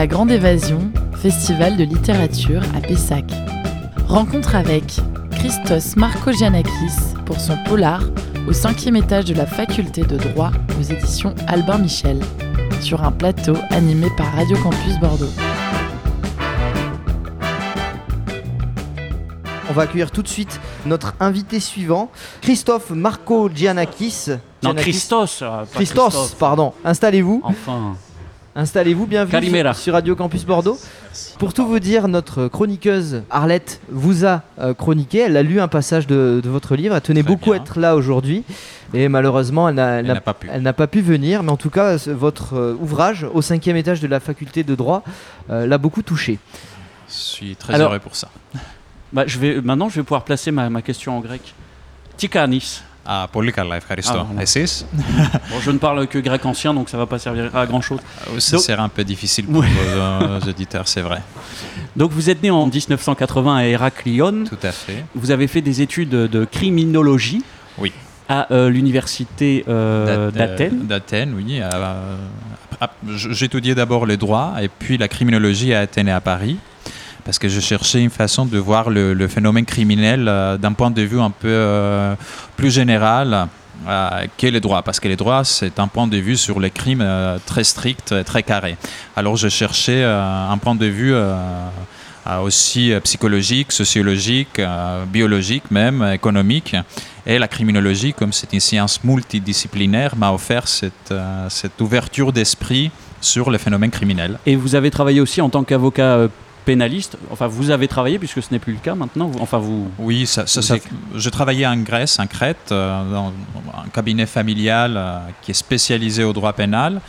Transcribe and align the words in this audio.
La 0.00 0.06
Grande 0.06 0.30
Évasion, 0.30 0.90
festival 1.12 1.76
de 1.76 1.84
littérature 1.84 2.62
à 2.74 2.80
Pessac. 2.80 3.30
Rencontre 4.08 4.54
avec 4.54 4.96
Christos 5.30 5.94
Markogianakis 5.94 7.18
pour 7.26 7.38
son 7.38 7.58
polar 7.64 8.00
au 8.48 8.54
cinquième 8.54 8.96
étage 8.96 9.26
de 9.26 9.34
la 9.34 9.44
faculté 9.44 10.00
de 10.00 10.16
droit 10.16 10.52
aux 10.80 10.82
éditions 10.82 11.34
Albin 11.48 11.76
Michel, 11.76 12.18
sur 12.80 13.04
un 13.04 13.12
plateau 13.12 13.52
animé 13.68 14.08
par 14.16 14.34
Radio 14.34 14.56
Campus 14.62 14.98
Bordeaux. 14.98 15.28
On 19.68 19.74
va 19.74 19.82
accueillir 19.82 20.10
tout 20.12 20.22
de 20.22 20.28
suite 20.28 20.62
notre 20.86 21.12
invité 21.20 21.60
suivant, 21.60 22.10
Christophe 22.40 22.88
Marco 22.88 23.50
Giannakis. 23.54 24.28
Non, 24.62 24.70
Giannakis. 24.70 24.92
Christos. 24.92 25.42
euh, 25.42 25.48
pas 25.50 25.66
Christos, 25.74 26.08
Christophe. 26.08 26.38
pardon. 26.38 26.72
Installez-vous. 26.86 27.42
Enfin. 27.44 27.96
Installez-vous, 28.56 29.06
bienvenue 29.06 29.30
Calimera. 29.30 29.74
sur, 29.74 29.92
Radio 29.92 30.16
Campus 30.16 30.44
Bordeaux. 30.44 30.76
Pour 31.38 31.54
tout 31.54 31.66
vous 31.66 31.78
dire, 31.78 32.08
notre 32.08 32.48
chroniqueuse 32.48 33.22
Arlette 33.30 33.80
vous 33.88 34.26
a 34.26 34.42
euh, 34.58 34.74
chroniqué. 34.74 35.18
Elle 35.20 35.36
a 35.36 35.44
lu 35.44 35.60
un 35.60 35.68
passage 35.68 36.08
de, 36.08 36.40
de 36.42 36.48
votre 36.50 36.74
livre. 36.74 36.96
Elle 36.96 37.00
tenait 37.00 37.22
Très 37.22 37.28
beaucoup 37.32 37.52
à 37.52 37.56
être 37.56 37.78
là 37.78 37.94
aujourd'hui. 37.94 38.42
Et 38.92 39.08
malheureusement, 39.08 39.68
elle 39.68 39.76
n'a- 39.76 40.20
pas 40.20 40.34
pu. 40.34 40.48
pas 40.48 40.86
venir. 41.00 41.44
Mais 41.44 41.52
en 41.52 41.56
tout 41.56 41.70
cas, 41.70 41.96
votre 42.08 42.54
euh, 42.54 42.76
ouvrage 42.80 43.24
au 43.32 43.40
cinquième 43.40 43.76
étage 43.76 44.00
de 44.00 44.08
la 44.08 44.18
faculté 44.18 44.64
de 44.64 44.74
droit 44.74 45.04
euh, 45.50 45.66
l'a 45.68 45.78
beaucoup 45.78 46.02
touché. 46.02 46.40
Je 47.08 47.14
suis 47.14 47.54
très 47.56 47.74
Alors- 47.74 47.90
heureux 47.92 48.00
pour 48.00 48.16
ça. 48.16 48.30
Bah, 49.12 49.24
je 49.28 49.38
vais, 49.38 49.60
maintenant, 49.60 49.88
je 49.88 49.96
vais 49.96 50.02
pouvoir 50.02 50.24
placer 50.24 50.50
ma, 50.50 50.68
ma 50.70 50.82
question 50.82 51.16
en 51.16 51.20
grec. 51.20 51.54
Tikanis. 52.16 52.82
Ah, 53.07 53.27
πολύ 53.31 53.51
καλά, 53.51 53.75
ευχαριστώ. 53.75 54.19
Ah, 54.19 54.25
voilà. 54.33 54.41
Εσείς? 54.41 54.85
Bon, 55.51 55.59
je 55.65 55.71
ne 55.71 55.77
parle 55.85 56.07
que 56.07 56.17
grec 56.27 56.43
ancien, 56.53 56.71
donc 56.77 56.87
ça 56.89 56.97
va 56.97 57.05
pas 57.13 57.19
servir 57.19 57.45
à 57.55 57.63
grand 57.71 57.81
chose. 57.89 57.99
Ah, 58.03 58.39
Ça 58.39 58.55
Donc- 58.57 58.65
sera 58.69 58.83
un 58.89 58.93
peu 58.97 59.03
difficile 59.13 59.45
pour 59.45 59.61
Ouais. 59.61 59.67
vos 59.75 59.99
euh, 59.99 60.51
auditeurs, 60.51 60.87
c'est 60.93 61.01
vrai. 61.09 61.21
Donc, 61.99 62.09
vous 62.17 62.25
êtes 62.31 62.41
né 62.45 62.49
en 62.49 62.65
1980 62.65 63.55
à 63.61 63.63
Héraclion. 63.73 64.35
Tout 64.53 64.63
à 64.71 64.73
fait. 64.83 64.99
Vous 65.21 65.29
avez 65.35 65.47
fait 65.53 65.61
des 65.69 65.77
études 65.85 66.15
de 66.35 66.41
criminologie 66.57 67.43
Oui. 67.83 67.91
à 68.27 68.39
euh, 68.51 68.69
l'université 68.75 69.49
euh, 69.67 70.31
D'Ath- 70.31 70.37
d'Athènes. 70.39 70.79
D'Athènes, 70.91 71.31
oui. 71.39 71.45
euh, 71.61 72.15
ah, 72.81 72.89
j- 73.19 73.29
J'étudiais 73.39 73.75
d'abord 73.81 74.03
le 74.11 74.17
droit 74.25 74.47
et 74.63 74.67
puis 74.81 74.95
la 75.03 75.07
criminologie 75.15 75.71
à 75.75 75.79
Athènes 75.81 76.07
et 76.13 76.17
à 76.21 76.21
Paris. 76.21 76.57
Parce 77.24 77.38
que 77.38 77.48
je 77.48 77.60
cherchais 77.60 78.02
une 78.02 78.10
façon 78.10 78.46
de 78.46 78.58
voir 78.58 78.90
le, 78.90 79.28
phénomène 79.28 79.64
criminel 79.64 80.26
euh, 80.28 80.56
d'un 80.56 80.72
point 80.72 80.90
de 80.90 81.02
vue 81.02 81.20
un 81.20 81.30
peu 81.30 81.48
euh, 81.48 82.14
plus 82.56 82.70
général 82.70 83.48
euh, 83.88 84.26
qu'est 84.36 84.50
le 84.50 84.60
droit. 84.60 84.82
Parce 84.82 85.00
que 85.00 85.08
le 85.08 85.16
droit, 85.16 85.44
c'est 85.44 85.78
un 85.78 85.88
point 85.88 86.06
de 86.06 86.16
vue 86.16 86.36
sur 86.36 86.60
les 86.60 86.70
crimes 86.70 87.02
euh, 87.02 87.38
très 87.44 87.64
strict, 87.64 88.14
très 88.24 88.42
carré. 88.42 88.76
Alors 89.16 89.36
je 89.36 89.48
cherchais 89.48 90.04
un 90.04 90.56
point 90.58 90.74
de 90.74 90.86
vue 90.86 91.14
aussi 92.42 92.92
psychologique, 93.04 93.72
sociologique, 93.72 94.60
biologique 95.08 95.70
même, 95.70 96.02
économique. 96.12 96.76
Et 97.26 97.38
la 97.38 97.48
criminologie, 97.48 98.12
comme 98.12 98.32
c'est 98.32 98.52
une 98.52 98.60
science 98.60 99.02
multidisciplinaire, 99.04 100.16
m'a 100.16 100.32
offert 100.32 100.66
cette, 100.68 101.14
cette 101.48 101.80
ouverture 101.80 102.32
d'esprit 102.32 102.90
sur 103.20 103.50
le 103.50 103.58
phénomène 103.58 103.90
criminel. 103.90 104.38
Et 104.46 104.56
vous 104.56 104.74
avez 104.74 104.90
travaillé 104.90 105.20
aussi 105.20 105.40
en 105.40 105.50
tant 105.50 105.64
qu'avocat 105.64 106.28
pénaliste. 106.64 107.16
Enfin, 107.30 107.46
vous 107.46 107.70
avez 107.70 107.88
travaillé 107.88 108.18
puisque 108.18 108.42
ce 108.42 108.48
n'est 108.52 108.58
plus 108.58 108.72
le 108.74 108.78
cas 108.78 108.94
maintenant. 108.94 109.30
Enfin, 109.40 109.58
vous. 109.58 109.90
Oui, 109.98 110.26
ça, 110.26 110.46
ça- 110.46 110.62
ça- 110.62 110.76
je 111.14 111.28
travaillais 111.30 111.66
en 111.66 111.76
Grèce, 111.78 112.18
en 112.18 112.26
Crète, 112.26 112.70
euh, 112.72 113.10
dans 113.12 113.32
un 113.84 113.88
cabinet 113.88 114.26
familial 114.26 114.94
euh, 114.96 115.18
qui 115.42 115.50
est 115.50 115.54
spécialisé 115.54 116.24
au 116.24 116.32
droit 116.32 116.52
pénal. 116.52 117.00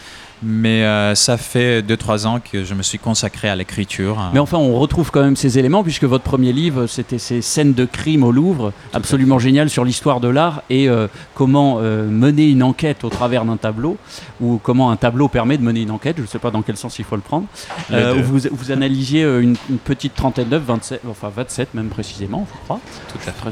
Mais 0.44 0.84
euh, 0.84 1.14
ça 1.16 1.38
fait 1.38 1.82
2-3 1.82 2.26
ans 2.26 2.40
que 2.40 2.64
je 2.64 2.74
me 2.74 2.82
suis 2.82 2.98
consacré 2.98 3.50
à 3.50 3.56
l'écriture. 3.56 4.18
Mais 4.34 4.40
enfin, 4.40 4.58
on 4.58 4.78
retrouve 4.80 5.12
quand 5.12 5.22
même 5.22 5.36
ces 5.36 5.60
éléments 5.60 5.84
puisque 5.84 6.04
votre 6.04 6.24
premier 6.24 6.52
livre, 6.52 6.88
c'était 6.88 7.20
ces 7.20 7.42
scènes 7.42 7.74
de 7.74 7.86
crime 7.86 8.24
au 8.24 8.32
Louvre, 8.32 8.74
absolument 8.94 9.40
génial 9.40 9.70
sur 9.70 9.86
l'histoire 9.86 10.20
de 10.20 10.28
l'art 10.28 10.64
et 10.70 10.90
euh, 10.90 11.08
comment 11.36 11.78
euh, 11.80 12.08
mener 12.08 12.48
une 12.50 12.64
enquête 12.64 13.04
au 13.04 13.10
travers 13.10 13.46
d'un 13.46 13.58
tableau 13.58 13.98
ou 14.40 14.60
comment 14.62 14.92
un 14.92 14.96
tableau 14.96 15.28
permet 15.28 15.58
de 15.58 15.64
mener 15.64 15.82
une 15.82 15.92
enquête. 15.92 16.16
Je 16.18 16.24
ne 16.24 16.28
sais 16.28 16.40
pas 16.40 16.52
dans 16.52 16.62
quel 16.62 16.78
sens 16.78 16.98
il 17.00 17.06
faut 17.06 17.16
le 17.16 17.22
prendre. 17.22 17.46
Vous, 17.90 18.40
vous 18.52 18.72
analysiez 18.72 19.24
une, 19.24 19.56
une 19.70 19.78
petite 19.78 20.16
trentaine 20.16 20.50
d'œuvres, 20.50 20.66
27, 20.68 21.02
enfin 21.10 21.32
27 21.36 21.74
même 21.74 21.90
précisément, 21.90 22.48
je 22.52 22.60
crois. 22.64 22.80
Tout 23.12 23.18
à 23.28 23.32
fait. 23.32 23.52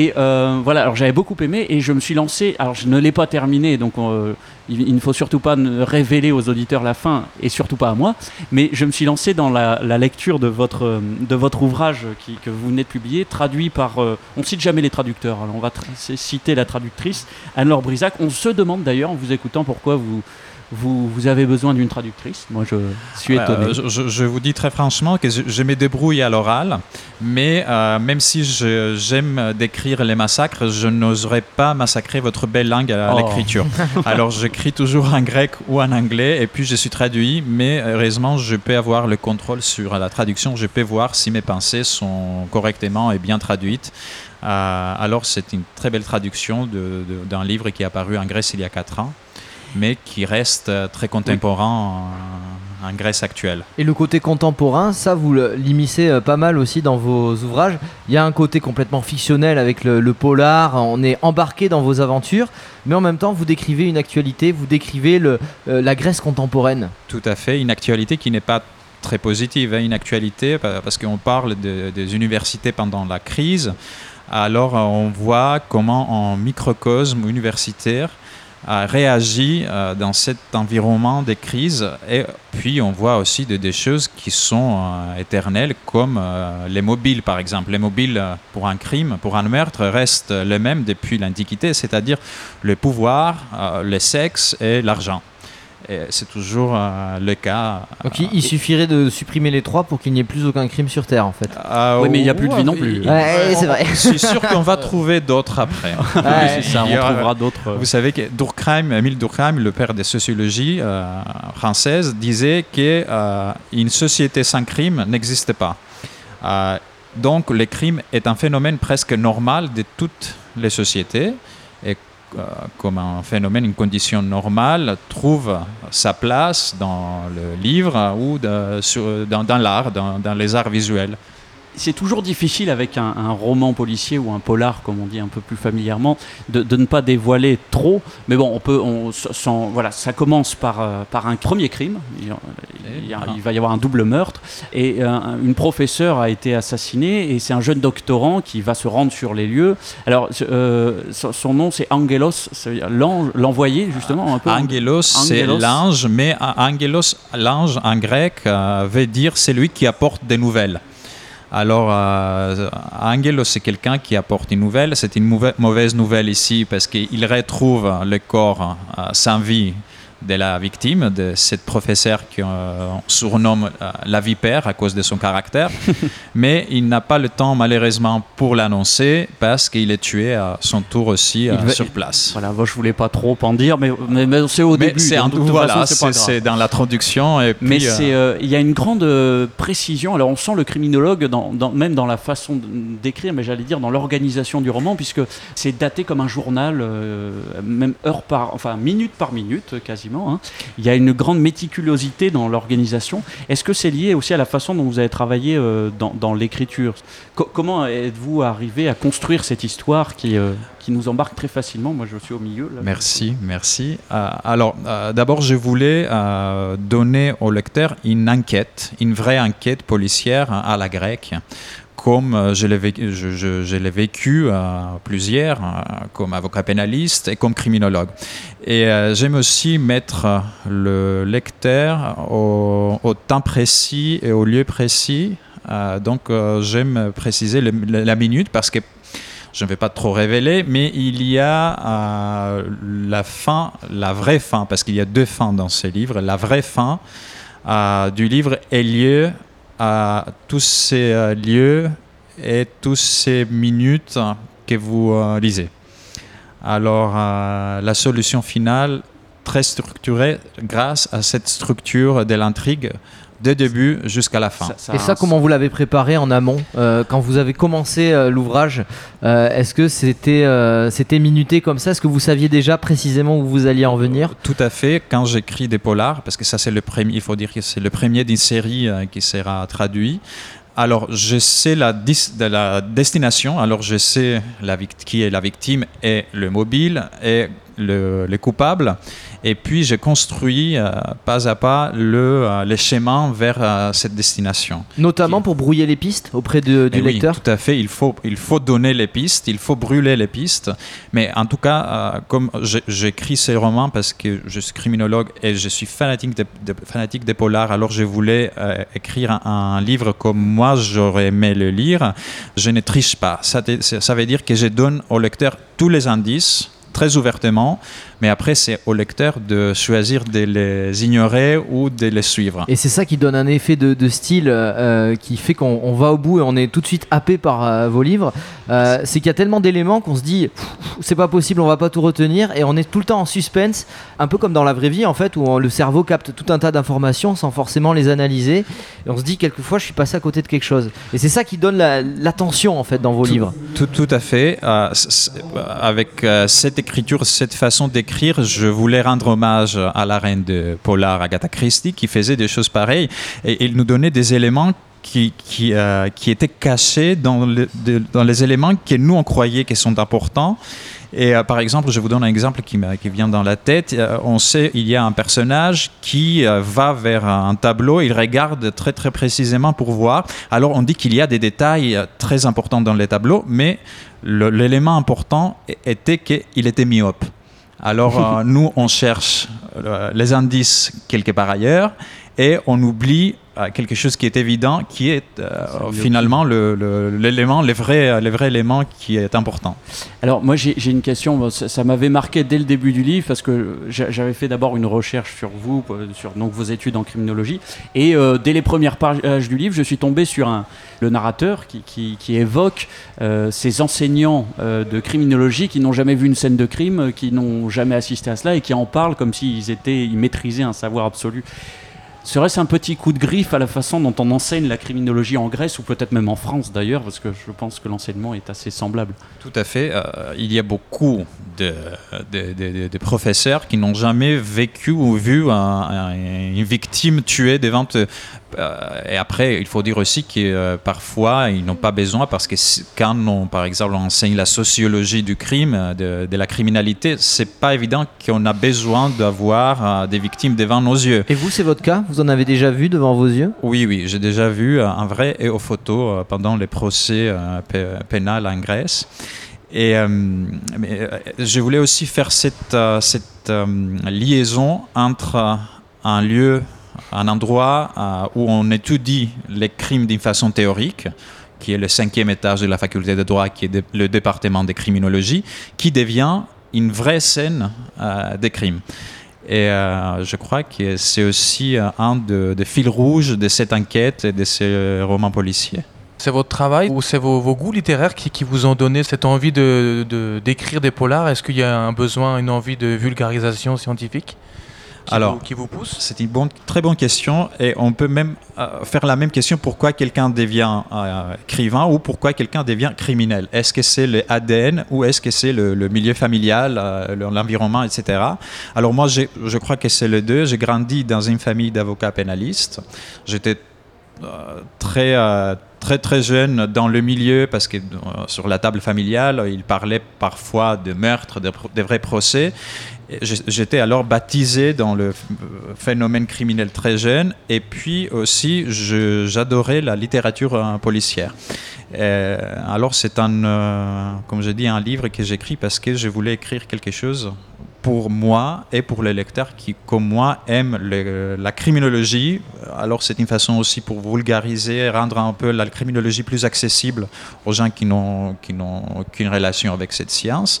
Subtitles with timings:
[0.00, 2.54] Et euh, voilà, alors j'avais beaucoup aimé et je me suis lancé.
[2.58, 4.34] Alors je ne l'ai pas terminé, donc euh,
[4.68, 7.88] il, il ne faut surtout pas ne révéler aux auditeurs la fin et surtout pas
[7.88, 8.14] à moi.
[8.52, 11.00] Mais je me suis lancé dans la, la lecture de votre, euh,
[11.32, 14.02] de votre ouvrage qui, que vous venez de publier, traduit par.
[14.02, 17.26] euh, on cite jamais les traducteurs, alors on va citer la traductrice
[17.56, 18.12] Anne-Laure Brisac.
[18.20, 20.20] On se demande d'ailleurs en vous écoutant pourquoi vous,
[20.72, 22.46] vous, vous avez besoin d'une traductrice.
[22.50, 22.76] Moi je
[23.16, 23.66] suis étonné.
[23.66, 26.80] Euh, je vous dis très franchement que je, je me débrouille à l'oral,
[27.20, 32.92] mais euh, même si j'aime décrire les massacres, je n'oserais pas massacrer votre belle langue
[32.92, 33.18] à, à Oh.
[33.18, 33.66] l'écriture.
[34.04, 38.36] Alors j'écris toujours en grec ou en anglais, et puis je suis traduit, mais heureusement
[38.38, 42.46] je peux avoir le contrôle sur la traduction, je peux voir si mes pensées sont
[42.50, 43.92] correctement et bien traduites.
[44.44, 46.68] Euh, alors c'est une très belle traduction
[47.30, 49.12] d'un livre qui est apparu en Grèce il y a 4 ans,
[49.74, 52.02] mais qui reste euh, très contemporain
[52.86, 53.62] en Grèce actuelle.
[53.78, 57.78] Et le côté contemporain, ça vous l'immiscez euh, pas mal aussi dans vos ouvrages.
[58.08, 61.82] Il y a un côté complètement fictionnel avec le, le polar, on est embarqué dans
[61.82, 62.48] vos aventures,
[62.86, 65.38] mais en même temps vous décrivez une actualité, vous décrivez le,
[65.68, 66.88] euh, la Grèce contemporaine.
[67.08, 68.62] Tout à fait, une actualité qui n'est pas
[69.02, 73.72] très positive, hein, une actualité pa- parce qu'on parle de- des universités pendant la crise.
[74.30, 78.10] Alors euh, on voit comment un microcosme universitaire
[78.66, 83.72] a réagi euh, dans cet environnement de crise et puis on voit aussi de- des
[83.72, 87.70] choses qui sont euh, éternelles comme euh, les mobiles par exemple.
[87.70, 88.22] Les mobiles
[88.52, 92.18] pour un crime, pour un meurtre restent les mêmes depuis l'Antiquité, c'est-à-dire
[92.62, 93.36] le pouvoir,
[93.84, 95.22] le sexe et l'argent.
[95.88, 97.82] Et c'est toujours euh, le cas.
[98.02, 100.88] Donc il, il suffirait de supprimer les trois pour qu'il n'y ait plus aucun crime
[100.88, 101.48] sur Terre en fait.
[101.56, 103.00] Ah, Oui, mais il y a plus de vie non ouais, plus.
[103.04, 103.84] il- Ouais, c'est vrai.
[103.88, 105.94] Je suis sûr qu'on va trouver d'autres après.
[106.48, 107.68] C'est ça, on aura- trouvera d'autres.
[107.68, 111.04] euh, Vous savez que Durkheim, Émile Durkheim, le père de sociologie euh,
[111.54, 115.76] française, disait qu'une société sans crime n'existe pas.
[116.44, 116.78] Euh,
[117.16, 121.32] donc le crime est un phénomène presque normal de toutes les sociétés euh,
[122.78, 125.58] comme un phénomène, une condition normale, trouve
[125.90, 131.16] sa place dans le livre ou dans, l'art, dans les arts visuels.
[131.76, 135.40] C'est toujours difficile avec un, roman policier ou un polar, comme on dit un peu
[135.40, 136.16] plus familièrement,
[136.48, 138.02] de, ne pas dévoiler trop.
[138.28, 139.10] Mais bon, on peut, on,
[139.72, 141.98] voilà, ça commence par, euh, par un premier crime.
[142.20, 142.34] Il,
[143.08, 144.40] il, va y avoir un double meurtre
[144.72, 148.88] et euh, une professeure a été assassinée et c'est un jeune doctorant qui va se
[148.88, 149.76] rendre sur les lieux.
[150.06, 152.48] Alors, euh, son nom c'est Angelos,
[153.34, 154.50] l'envoyé justement un peu.
[154.50, 160.38] Angelos, c'est l'ange, mais Angelos, l'ange en grec veut dire c'est lui qui apporte des
[160.38, 160.80] nouvelles.
[161.52, 162.68] Alors, euh,
[163.00, 164.96] Angelo, c'est quelqu'un qui apporte une nouvelle.
[164.96, 165.24] C'est une
[165.58, 169.74] mauvaise nouvelle ici parce qu'il retrouve le corps euh, sans vie
[170.22, 175.02] de la victime, de cette professeure qu'on euh, surnomme euh, la vipère à cause de
[175.02, 175.70] son caractère.
[176.34, 180.80] mais il n'a pas le temps, malheureusement, pour l'annoncer parce qu'il est tué à son
[180.80, 182.30] tour aussi euh, sur place.
[182.32, 184.98] Voilà, moi, je voulais pas trop en dire, mais, mais, c'est au début.
[184.98, 187.40] C'est voilà, c'est dans la traduction.
[187.42, 189.06] Et mais il y a une grande
[189.56, 190.14] précision.
[190.14, 192.58] Alors, on sent le criminologue, dans, même dans la façon
[193.02, 195.20] d'écrire, mais j'allais dire dans l'organisation du roman, puisque
[195.54, 196.82] c'est daté comme un journal,
[197.62, 199.76] même heure par, enfin minute par minute,
[200.14, 200.40] Hein.
[200.78, 203.22] Il y a une grande méticulosité dans l'organisation.
[203.48, 206.94] Est-ce que c'est lié aussi à la façon dont vous avez travaillé euh, dans, l'écriture?
[207.34, 210.52] Comment êtes-vous arrivé à construire cette histoire qui, euh,
[210.88, 211.92] nous embarque très facilement?
[211.92, 212.70] Moi, je suis au milieu.
[212.82, 213.98] merci, merci.
[214.12, 214.76] Euh, alors,
[215.14, 216.08] d'abord, je voulais
[216.78, 221.34] donner au lecteur une enquête, une vraie enquête policière à la grecque
[221.96, 227.36] comme euh, je l'ai vécu, je, l'ai vécu à plusieurs, euh, comme avocat pénaliste et
[227.36, 228.08] comme criminologue.
[228.64, 235.36] Et euh, j'aime aussi mettre le lecteur au, temps précis et au lieu précis.
[236.04, 238.78] donc j'aime préciser la minute parce que
[239.52, 242.62] je ne vais pas trop révéler, mais il y a
[243.08, 246.20] la fin, la vraie fin, parce qu'il y a deux fins dans ce livre.
[246.20, 247.00] La vraie fin
[248.14, 249.32] du livre est lieu
[249.78, 251.90] à tous ces euh, lieux
[252.42, 254.18] et toutes ces minutes
[254.66, 255.68] que vous euh, lisez.
[256.62, 259.02] Alors, euh, la solution finale,
[259.44, 262.92] très structurée, grâce à cette structure de l'intrigue,
[263.54, 264.68] de début jusqu'à la fin.
[264.92, 268.84] et ça, comment vous l'avez préparé en amont Quand vous avez commencé l'ouvrage,
[269.22, 270.46] est-ce que c'était
[270.90, 271.92] c'était minuté comme ça?
[271.92, 274.34] Est-ce que vous saviez déjà précisément où vous alliez en venir?
[274.42, 275.02] Tout à fait.
[275.08, 277.80] Quand j'écris des polars, parce que ça c'est le premier, il faut dire que c'est
[277.80, 280.20] le premier d'une série qui sera traduit.
[280.78, 285.86] Alors, je sais la, de la destination, alors je sais la qui est la victime
[286.02, 288.96] et le mobile et le, le coupable.
[289.44, 290.90] Et puis, j'ai construit euh,
[291.24, 294.84] pas à pas le, euh, les schémas vers euh, cette destination.
[294.98, 297.78] Notamment pour brouiller les pistes auprès de, du eh lecteur oui, Tout à fait.
[297.78, 300.70] Il faut, il faut donner les pistes, il faut brûler les pistes.
[301.12, 302.50] Mais en tout cas, comme
[302.88, 306.44] j'écris ces romans parce que je suis criminologue et je suis fanatique, de,
[306.84, 308.50] fanatique des polars, alors je voulais
[308.94, 312.14] écrire un, livre comme moi j'aurais aimé le lire.
[312.56, 313.38] Je ne triche pas.
[313.42, 317.78] Ça, ça veut dire que je donne au lecteur tous les indices très ouvertement,
[318.20, 322.64] mais après c'est au lecteur de choisir de les ignorer ou de les suivre.
[322.68, 326.18] Et c'est ça qui donne un effet de, style euh, qui fait qu'on va au
[326.18, 328.32] bout et on est tout de suite happé par euh, vos livres.
[328.70, 330.50] Euh, c'est qu'il y a tellement d'éléments qu'on se dit
[331.00, 333.26] c'est pas possible, on va pas tout retenir et on est tout le temps en
[333.26, 333.86] suspense,
[334.18, 336.58] un peu comme dans la vraie vie en fait où le cerveau capte tout un
[336.58, 338.58] tas d'informations sans forcément les analyser
[339.06, 340.90] et on se dit quelquefois je suis passé à côté de quelque chose.
[341.12, 343.52] Et c'est ça qui donne l'attention en fait dans vos livres.
[343.74, 344.58] Tout, tout à fait.
[344.62, 348.05] avec cette écriture, cette façon d'écrire,
[348.38, 352.68] je voulais rendre hommage à la reine de Polar, Agatha Christie, qui faisait des choses
[352.68, 353.08] pareilles.
[353.44, 354.72] Et il nous donnait des éléments
[355.06, 357.46] qui, qui, euh, qui, étaient cachés dans,
[358.12, 360.58] dans, les éléments que nous, on croyait qui sont importants.
[361.12, 363.92] Et euh, par exemple, je vous donne un exemple qui, qui vient dans la tête.
[363.92, 368.74] Euh, on sait il y a un personnage qui va vers un tableau, il regarde
[368.74, 370.26] très très précisément pour voir.
[370.50, 373.78] Alors on dit qu'il y a des détails très importants dans les tableaux, mais
[374.24, 377.24] l'élément important était qu'il était myope.
[377.82, 381.92] Alors euh, nous, on cherche euh, les indices quelque part ailleurs
[382.38, 383.34] et on oublie
[383.72, 388.48] quelque chose qui est évident, qui est euh, finalement l'élément, le, les, vrais, les vrais
[388.48, 389.76] éléments qui est important.
[390.22, 393.78] Alors moi j'ai une question, ça, m'avait marqué dès le début du livre parce que
[393.88, 397.60] j'avais fait d'abord une recherche sur vous, euh, sur donc, vos études en criminologie,
[397.94, 400.66] et euh, dès les premières pages du livre, je suis tombé sur un,
[401.00, 402.88] le narrateur qui, qui, qui évoque
[403.50, 407.94] ces enseignants de criminologie qui n'ont jamais vu une scène de crime, qui n'ont jamais
[407.94, 411.42] assisté à cela et qui en parlent comme s'ils étaient, ils maîtrisaient un savoir absolu
[412.26, 415.46] Serait-ce un petit coup de griffe à la façon dont on enseigne la criminologie en
[415.46, 418.70] Grèce ou peut-être même en France d'ailleurs, parce que je pense que l'enseignement est assez
[418.72, 419.92] semblable Tout à fait.
[419.94, 421.24] Euh, il y a beaucoup
[421.56, 421.72] de,
[422.32, 427.60] de, de- de professeurs qui n'ont jamais vécu ou vu un- un- une victime tuée
[427.60, 428.08] devant eux.
[428.58, 428.78] Euh,
[429.08, 432.54] et après, il faut dire aussi que euh, parfois, ils n'ont pas besoin parce que
[432.96, 437.60] quand on, par exemple, on enseigne la sociologie du crime, de, de la criminalité, c'est
[437.60, 441.24] pas évident qu'on a besoin d'avoir euh, des victimes devant nos yeux.
[441.28, 442.02] Et vous, c'est votre cas?
[442.08, 443.52] Vous en avez déjà vu devant vos yeux?
[443.62, 447.28] Oui, oui, j'ai déjà vu euh, en vrai et aux photos euh, pendant les procès
[447.28, 449.08] euh, pé- pénals en Grèce.
[449.72, 453.66] Et euh, euh, je voulais aussi faire cette, euh, cette euh,
[454.04, 455.54] liaison entre euh,
[456.04, 456.62] un lieu,
[457.12, 461.08] un endroit euh, où on étudie les crimes d'une façon théorique,
[461.58, 464.72] qui est le cinquième étage de la faculté de droit, qui est le département de
[464.72, 465.42] criminologie,
[465.76, 466.42] qui devient
[466.72, 467.70] une vraie scène
[468.00, 468.80] euh, des crimes.
[469.48, 473.72] Et euh, je crois que c'est aussi euh, un de- des fils rouges de cette
[473.72, 475.82] enquête et de ces romans policiers.
[476.18, 480.04] C'est votre travail ou c'est vos, goûts littéraires qui, vous ont donné cette envie de
[480.08, 481.28] de- d'écrire des polars?
[481.28, 484.36] Est-ce qu'il y a un besoin, une envie de vulgarisation scientifique?
[485.06, 488.08] Qui, Alors, vous, qui vous pousse C'est une bonne, très bonne question et on peut
[488.08, 492.92] même euh, faire la même question pourquoi quelqu'un devient euh, écrivain ou pourquoi quelqu'un devient
[492.96, 493.46] criminel?
[493.52, 497.30] Est-ce que c'est le ADN ou est-ce que c'est le, le milieu familial, euh, le-
[497.30, 498.20] l'environnement, etc.
[498.74, 500.44] Alors moi, je crois que c'est les deux.
[500.44, 502.80] J'ai grandi dans une famille d'avocats pénalistes.
[503.24, 503.56] J'étais
[504.78, 505.14] très,
[505.86, 507.80] très, très jeune dans le milieu parce que euh,
[508.26, 512.52] sur la table familiale, il parlait parfois de meurtres, de, vrais procès.
[513.22, 515.14] J'étais alors baptisé dans le f-
[515.76, 518.64] phénomène criminel très jeune et puis aussi
[519.34, 521.32] j'adorais la littérature euh, policière.
[521.94, 526.08] Euh, alors c'est un, euh, comme je dis, un livre que j'écris parce que je
[526.08, 527.32] voulais écrire quelque chose
[527.86, 532.40] pour moi et pour les lecteurs qui, comme moi, aiment le- la criminologie.
[532.84, 537.06] Alors c'est une façon aussi pour vulgariser, rendre un peu la criminologie plus accessible
[537.46, 540.52] aux gens qui n'ont qui n'ont aucune relation avec cette science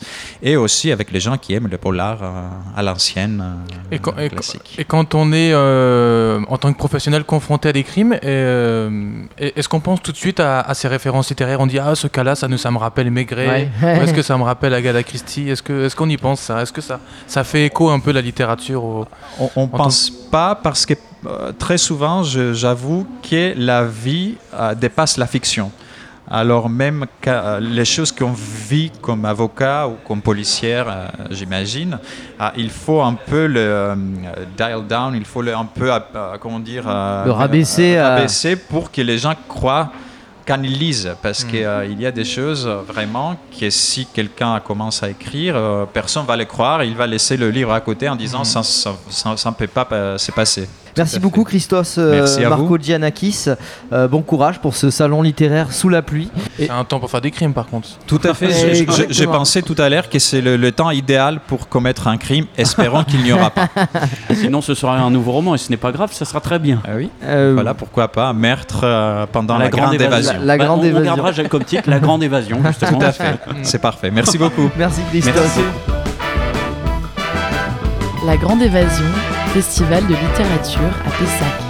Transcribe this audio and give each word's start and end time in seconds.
et 0.48 0.54
aussi 0.64 0.86
avec 0.96 1.06
les 1.14 1.18
gens 1.26 1.36
qui 1.42 1.50
aiment 1.54 1.70
le 1.76 1.78
polar 1.86 2.16
euh, 2.22 2.78
à 2.78 2.80
l'ancienne, 2.86 3.38
euh, 3.42 3.94
Et 3.94 3.98
quand, 3.98 4.12
classique. 4.34 4.68
et 4.78 4.84
quand 4.84 5.08
on 5.22 5.26
est 5.32 5.50
euh, 5.52 6.40
en 6.54 6.58
tant 6.62 6.72
que 6.72 6.78
professionnel 6.78 7.24
confronté 7.24 7.70
à 7.70 7.72
des 7.72 7.82
crimes, 7.92 8.14
euh, 8.22 9.22
est-ce 9.38 9.68
qu'on 9.68 9.80
pense 9.88 10.00
tout 10.06 10.12
de 10.12 10.16
suite 10.26 10.38
à, 10.38 10.60
à 10.60 10.74
ces 10.74 10.86
références 10.96 11.28
littéraires? 11.30 11.60
On 11.60 11.66
dit 11.66 11.80
ah 11.80 11.94
ce 11.96 12.06
cas-là, 12.06 12.34
ça, 12.36 12.46
nous- 12.46 12.56
ça 12.66 12.70
me 12.70 12.78
rappelle 12.78 13.10
Maigret. 13.10 13.48
Ouais. 13.48 13.96
Ou 13.96 14.02
Est-ce 14.02 14.14
que 14.14 14.22
ça 14.22 14.36
me 14.38 14.44
rappelle 14.44 14.74
Agatha 14.74 15.02
Christie? 15.02 15.48
Est-ce 15.50 15.62
que 15.68 15.76
est-ce 15.86 15.96
qu'on 15.96 16.08
y 16.08 16.16
pense 16.16 16.40
ça? 16.48 16.62
Est-ce 16.62 16.72
que 16.72 16.80
ça 16.90 17.00
ça 17.26 17.44
fait 17.44 17.66
écho 17.66 17.88
un 17.90 18.00
peu 18.00 18.12
la 18.12 18.20
littérature 18.20 18.82
au- 18.84 19.06
On 19.56 19.62
ne 19.62 19.66
pense 19.68 20.10
pas 20.30 20.54
parce 20.54 20.84
que 20.86 20.94
euh, 21.26 21.52
très 21.58 21.78
souvent, 21.78 22.22
j'avoue 22.22 23.06
que 23.28 23.52
la 23.56 23.84
vie 23.84 24.34
euh, 24.54 24.74
dépasse 24.74 25.16
la 25.16 25.26
fiction. 25.26 25.70
Alors 26.28 26.68
même 26.68 27.06
que, 27.20 27.30
euh, 27.30 27.60
les 27.60 27.84
choses 27.84 28.10
qu'on 28.10 28.32
vit 28.32 28.90
comme 29.00 29.24
avocat 29.24 29.86
ou 29.88 29.94
comme 30.06 30.20
policière, 30.20 30.86
euh, 30.88 31.06
j'imagine, 31.30 31.98
euh, 32.40 32.48
il 32.56 32.70
faut 32.70 33.00
un 33.00 33.14
peu 33.14 33.46
le 33.46 33.60
euh, 33.60 33.94
dial 34.56 34.84
down, 34.88 35.14
il 35.14 35.24
faut 35.24 35.40
le, 35.42 35.54
un 35.54 35.64
peu, 35.66 35.88
euh, 35.92 36.00
comment 36.40 36.58
dire, 36.58 36.82
euh, 36.88 37.24
Le 37.98 38.02
rabaisser 38.02 38.56
pour 38.56 38.90
que 38.90 39.00
les 39.02 39.18
gens 39.18 39.34
croient 39.48 39.90
quand 40.46 40.62
ils 40.62 40.78
lisent, 40.78 41.16
parce 41.20 41.44
qu'il 41.44 41.60
y 41.98 42.06
a 42.06 42.12
des 42.12 42.24
choses 42.24 42.66
euh, 42.66 42.76
vraiment 42.86 43.36
que 43.58 43.68
si 43.68 44.06
quelqu'un 44.06 44.60
commence 44.60 45.02
à 45.02 45.10
écrire, 45.10 45.56
euh, 45.56 45.84
personne 45.86 46.24
va 46.24 46.36
le 46.36 46.44
croire, 46.44 46.84
il 46.84 46.94
va 46.94 47.06
laisser 47.06 47.36
le 47.36 47.50
livre 47.50 47.72
à 47.72 47.80
côté 47.80 48.08
en 48.08 48.14
disant 48.14 48.44
ça, 48.44 48.62
ça, 48.62 48.94
ne 49.50 49.54
peut 49.54 49.66
pas 49.66 49.88
euh, 49.90 50.18
se 50.18 50.30
passer. 50.30 50.68
Merci 50.96 51.18
beaucoup 51.18 51.44
Christos 51.44 51.96
euh, 51.98 52.26
Marco. 52.48 52.78
Giannakis. 52.78 53.46
Euh, 53.92 54.08
bon 54.08 54.22
courage 54.22 54.58
pour 54.60 54.74
ce 54.74 54.90
salon 54.90 55.22
littéraire 55.22 55.72
sous 55.72 55.88
la 55.88 56.02
pluie. 56.02 56.30
C'est 56.58 56.70
un 56.70 56.84
temps 56.84 57.00
pour 57.00 57.10
faire 57.10 57.20
des 57.20 57.30
crimes 57.30 57.52
par 57.52 57.66
contre. 57.66 57.88
Tout 58.06 58.20
à 58.24 58.34
fait. 58.34 58.48
J'ai 59.10 59.26
pensé 59.26 59.62
tout 59.62 59.74
à 59.78 59.88
l'heure 59.88 60.08
que 60.08 60.18
c'est 60.18 60.40
le, 60.40 60.56
le 60.56 60.72
temps 60.72 60.90
idéal 60.90 61.40
pour 61.46 61.68
commettre 61.68 62.08
un 62.08 62.16
crime. 62.16 62.46
Espérons 62.56 63.04
qu'il 63.04 63.22
n'y 63.22 63.32
aura 63.32 63.50
pas. 63.50 63.68
Sinon, 64.34 64.60
ce 64.60 64.74
sera 64.74 64.96
un 64.98 65.10
nouveau 65.10 65.32
roman 65.32 65.54
et 65.54 65.58
ce 65.58 65.70
n'est 65.70 65.76
pas 65.76 65.92
grave, 65.92 66.12
ça 66.12 66.24
sera 66.24 66.40
très 66.40 66.58
bien. 66.58 66.80
Ah 66.86 66.92
oui. 66.96 67.10
Euh, 67.24 67.52
Voilà, 67.54 67.74
pourquoi 67.74 68.08
pas. 68.08 68.32
Meurtre 68.32 68.80
euh, 68.84 69.26
pendant 69.30 69.58
la, 69.58 69.68
grande, 69.68 69.94
évasion. 69.94 70.32
La- 70.40 70.44
la 70.44 70.58
grande 70.58 70.80
on, 70.80 70.84
évasion. 70.84 71.00
On 71.00 71.04
gardera 71.04 71.32
Jacques 71.32 71.48
comme 71.48 71.64
titre 71.64 71.88
La 71.90 71.98
Grande 72.00 72.22
Évasion, 72.22 72.60
justement. 72.66 72.98
Tout 72.98 73.04
à 73.06 73.12
fait. 73.12 73.38
C'est 73.62 73.80
parfait. 73.80 74.10
Merci 74.10 74.38
beaucoup. 74.38 74.70
Merci 74.76 75.00
Christos. 75.10 75.32
Merci. 75.34 75.60
La 78.26 78.36
Grande 78.36 78.62
Évasion, 78.62 79.04
festival 79.56 80.02
de 80.06 80.12
littérature 80.12 80.92
à 81.06 81.10
Pessac. 81.18 81.65